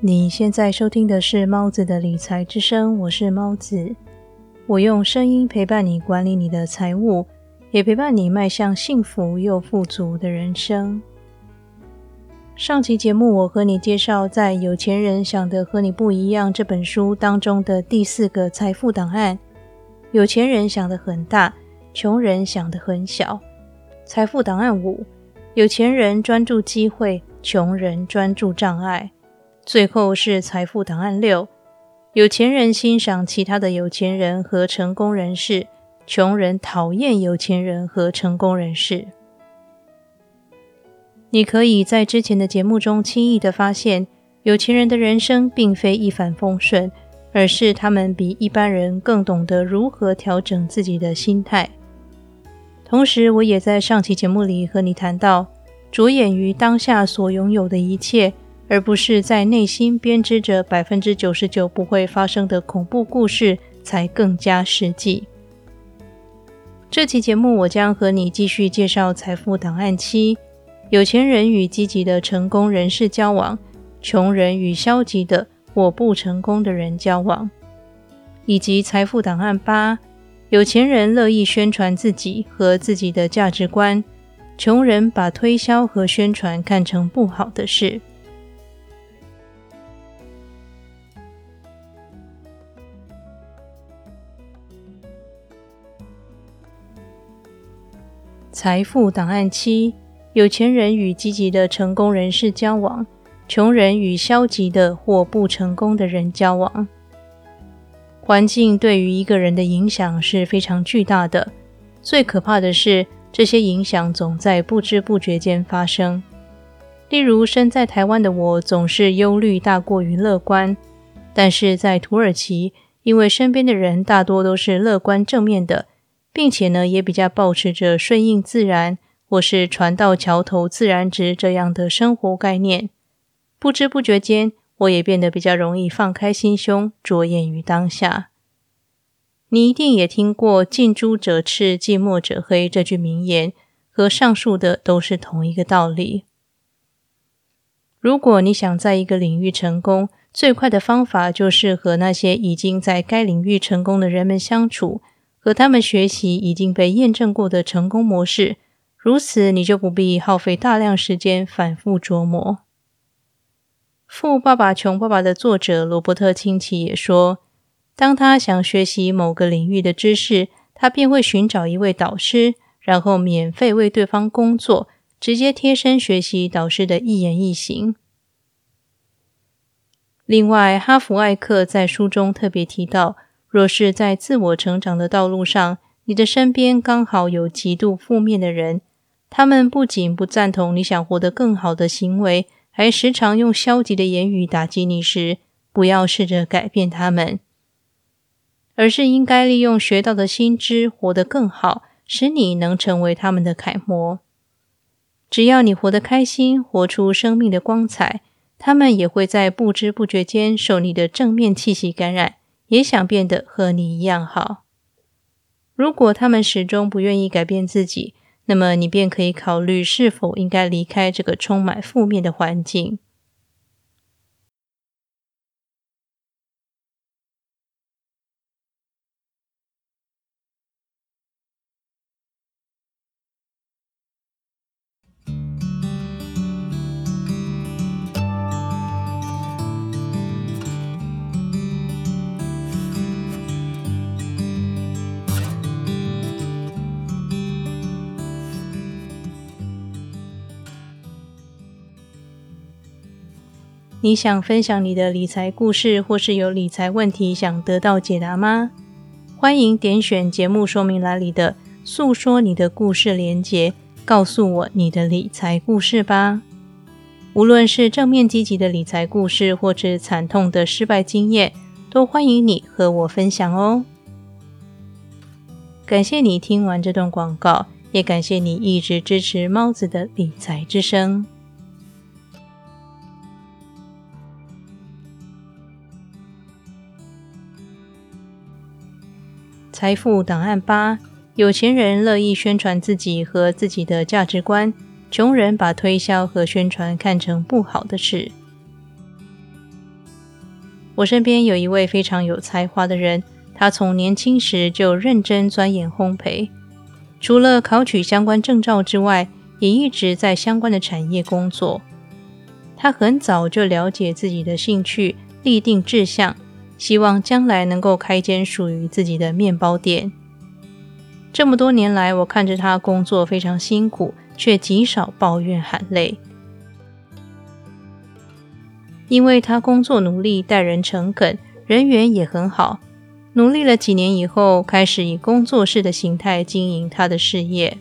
[0.00, 3.96] 你现在收听的是猫子的理财之声，我是猫子。
[4.68, 7.26] 我用声音陪伴你管理你的财务，
[7.72, 11.02] 也陪伴你迈向幸福又富足的人生。
[12.54, 19.36] 上期节目，我和你介绍在《有钱人想的和你不一样》这本书当中的第四个财富档案：
[20.12, 21.52] 有钱人想的很大，
[21.92, 23.40] 穷人想的很小。
[24.04, 25.04] 财富档案五：
[25.54, 29.10] 有钱人专注机会，穷人专注障碍。
[29.68, 31.46] 最后是财富档案六：
[32.14, 35.66] 有钱人欣赏其他的有钱人和成功人士，
[36.06, 39.08] 穷人讨厌有钱人和成功人士。
[41.28, 44.06] 你可以在之前的节目中轻易的发现，
[44.42, 46.90] 有钱人的人生并非一帆风顺，
[47.34, 51.68] 而是他们比一般人更懂得如何调整自己的心态。
[52.86, 55.46] 同时，我也在上期节目里和你谈到，
[55.92, 58.32] 着眼于当下所拥有的一切。
[58.68, 65.24] 而不是在内心编织着百分之九十九不会发生的恐怖故事，才更加实际。
[66.90, 70.36] 这期节目我将和你继续介绍财富档案七：
[70.90, 73.58] 有钱人与积极的成功人士交往，
[74.00, 77.50] 穷人与消极的或不成功的人交往，
[78.46, 79.98] 以及财富档案八：
[80.50, 84.02] 有钱人乐意宣传自己和自己的价值观，
[84.56, 88.00] 穷人把推销和宣传看成不好的事。
[98.50, 99.94] 财富档案七：
[100.32, 103.06] 有钱人与积极的成功人士交往，
[103.46, 106.88] 穷人与消极的或不成功的人交往。
[108.20, 111.52] 环境对于一个人的影响是非常巨大的，
[112.02, 116.22] 最可怕的是这些影响总在不知不觉间发生。
[117.10, 120.76] 例如，身在台湾的我总是忧虑大过于乐观，
[121.32, 122.72] 但是在土耳其，
[123.02, 125.86] 因为身边的人大多都是乐观正面的。
[126.38, 128.96] 并且呢，也比较保持着顺应自然
[129.28, 132.90] 或是船到桥头自然直这样的生活概念。
[133.58, 138.28] 不知不觉间，我也变得比较容易放开心胸，着眼于当下。
[139.48, 143.52] 你一定也听过“近朱者赤，近墨者黑”这句名言，
[143.90, 146.22] 和上述的都是同一个道理。
[147.98, 155.02] 如果你想在一个领域成功，最快的方法就是和那些已经在该领域成功的人们相处。
[155.38, 158.56] 和他们学习已经被验证过的成功模式，
[158.96, 162.58] 如此你就不必耗费大量时间反复琢磨。
[164.06, 167.38] 《富爸爸穷爸爸》的作者罗伯特清崎也说，
[167.94, 174.88] 当他想学习某个领域的知识，他便会寻找一位导师，然后免费为对方工作，
[175.20, 177.94] 直接贴身学习导师的一言一行。
[180.26, 183.16] 另外，哈弗艾克在书中特别提到。
[183.48, 188.80] 若是在自我成长的道路上，你的身边刚好有极度负面的人，
[189.30, 195.38] 他们不仅不赞同你想活得更好的行为，还时常用消极的言语打击你时，
[195.72, 197.40] 不要试着改变他们，
[198.74, 204.18] 而是应该利用学到的新知活得更好，使你能成为他们的楷模。
[205.30, 208.22] 只要你活得开心，活出生命的光彩，
[208.58, 212.36] 他们也会在不知不觉间受你的正面气息感染。
[212.68, 214.64] 也想变得和你一样好。
[215.74, 218.14] 如果他们始终不愿意改变自己，
[218.46, 222.98] 那么你便可以考虑是否应该离开这个充满负面的环境。
[254.00, 258.70] 你想分享你的理财故事，或是有理财问题想得到解答吗？
[259.36, 263.74] 欢迎点选节目说明栏里的“诉说你的故事”连结，
[264.04, 266.42] 告诉我你的理财故事吧。
[267.34, 271.52] 无论是正面积极的理财故事，或是惨痛的失败经验，
[271.90, 273.84] 都欢迎你和我分享哦。
[275.84, 281.26] 感谢你听完这段广告，也感谢你一直支持猫子的理财之声。
[289.78, 290.98] 财富档案八：
[291.36, 294.74] 有钱人乐意宣传自己和自己的价值观，
[295.08, 298.32] 穷人把推销和宣传看成不好的事。
[300.96, 303.22] 我身边有一位非常有才华的人，
[303.54, 306.50] 他从年轻时就认真钻研烘焙，
[307.20, 309.28] 除了考取相关证照之外，
[309.60, 311.80] 也一直在相关的产业工作。
[312.76, 315.14] 他很早就了解自己的兴趣，
[315.44, 316.34] 立定志向，
[316.78, 320.10] 希望将来能够开间属于自己的面包店。
[321.32, 326.16] 这么多年来，我看着他工作非常辛苦，却极少抱怨喊累。
[329.08, 332.78] 因为他工作努力，待人诚恳，人缘也很好。
[333.34, 337.78] 努力了几年以后，开始以工作室的形态经营他的事业。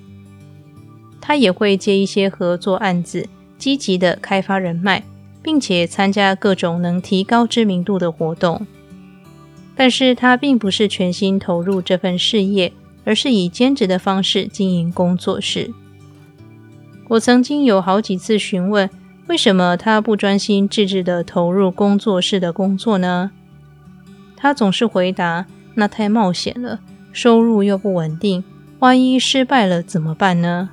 [1.20, 3.28] 他也会接一些合作案子，
[3.58, 5.04] 积极的开发人脉，
[5.42, 8.66] 并且参加各种能提高知名度的活动。
[9.78, 12.74] 但是他并不是全心投入这份事业，
[13.06, 15.72] 而是以兼职的方式经营工作室。
[17.10, 18.90] 我曾经有好几次询问。
[19.28, 23.32] 为什么他不专心致志地投入工作室的工作呢？
[24.38, 25.46] 他总是回答
[25.76, 26.80] ：“那太冒险了，
[27.12, 28.42] 收入又不稳定，
[28.80, 30.70] 万一失败了怎么办呢？”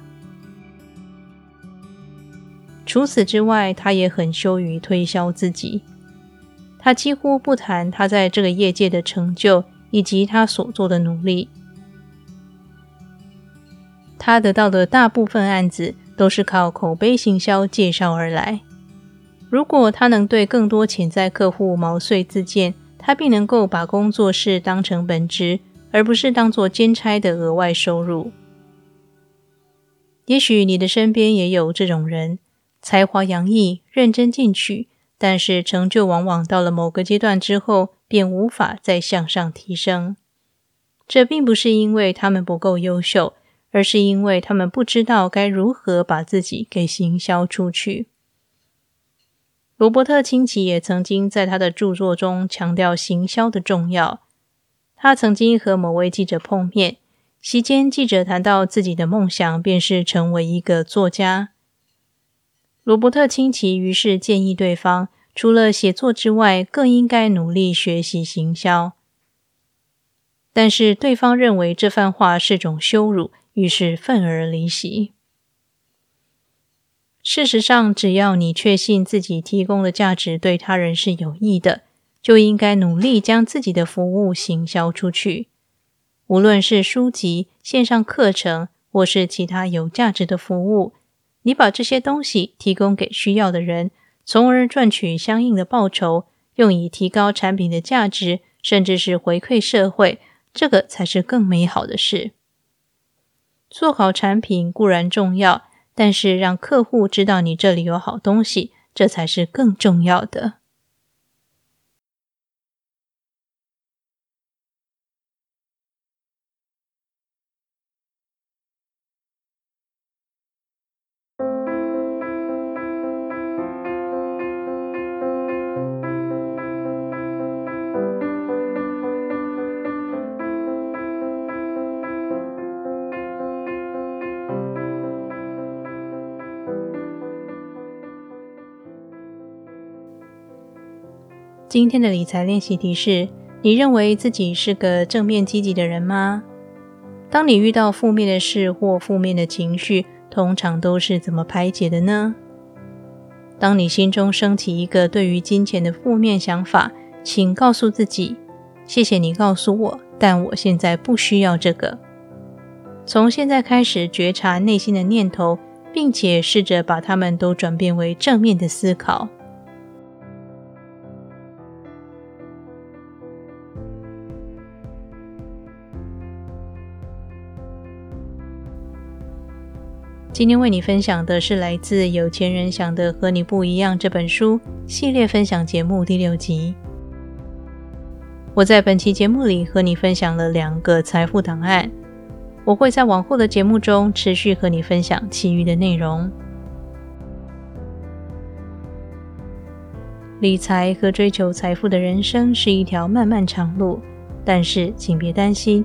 [2.86, 5.82] 除此之外，他也很羞于推销自己。
[6.84, 11.48] 他几乎不谈他在这个业界的成就以及他所做的努力。
[14.18, 15.96] 他得到的大部分案子。
[16.16, 18.60] 都是靠口碑行销介绍而来。
[19.50, 25.58] 如果他能对更多潜在客户毛遂自荐，他必能够把工作室当成本职，
[25.90, 28.30] 而不是当做兼差的额外收入。
[30.26, 32.38] 也许你的身边也有这种人，
[32.80, 34.86] 才华洋溢，认真进取，
[35.24, 40.14] 但是成就往往到了某个阶段之后，便无法再向上提升。
[41.08, 43.32] 这并不是因为他们不够优秀。
[43.70, 48.06] 而是因为他们不知道该如何把自己给行销出去。
[49.76, 54.20] 罗伯特清崎也曾经在他的著作中强调行销的重要。
[54.94, 56.98] 他曾经和某位记者碰面，
[57.40, 61.48] 席间记者谈到自己的梦想便是成为一个作家。
[62.84, 68.92] 罗伯特清崎于是建议对方，除了写作之外，更应该努力学习行销。
[70.52, 73.30] 但是对方认为这番话是种羞辱。
[73.54, 75.12] 于是愤而离席。
[77.22, 81.82] 事实上，只要你确信自己提供的价值对他人是有益的，
[82.20, 85.46] 就应该努力将自己的服务行销出去。
[86.26, 90.92] 无论是书籍、线上课程，或是其他有价值的服务，
[91.42, 93.92] 你把这些东西提供给需要的人，
[94.24, 100.20] 从而赚取相应的报酬，用以提高产品的价值，甚至是回馈社会，
[100.52, 102.32] 这个才是更美好的事。
[103.68, 110.54] 做好产品固然重要，但是让客户知道你这里有好东西，这才是更重要的。
[141.74, 143.28] 今天的理财练习题是：
[143.60, 146.44] 你认为自己是个正面积极的人吗？
[147.28, 152.36] 当你遇到负面的事或负面的情绪，通常都是怎么排解的呢？
[153.58, 156.92] 当你心中升起一个对于金钱的负面想法，
[157.24, 158.36] 请告诉自己：
[158.86, 161.98] 谢谢你告诉我，但我现在不需要这个。
[163.04, 165.58] 从现在开始觉察内心的念头，
[165.92, 169.28] 并且试着把它们都转变为正面的思考。
[180.34, 186.74] 今天为你分享的是来自《有钱人想的和你不一样》这本书系列分享节目第六集。
[188.52, 191.88] 我在本期节目里和你分享了两个财富档案，
[192.64, 196.28] 我会在往后的节目中持续和你分享其余的内容。
[200.40, 204.00] 理财和追求财富的人生是一条漫漫长路，
[204.44, 205.84] 但是请别担心。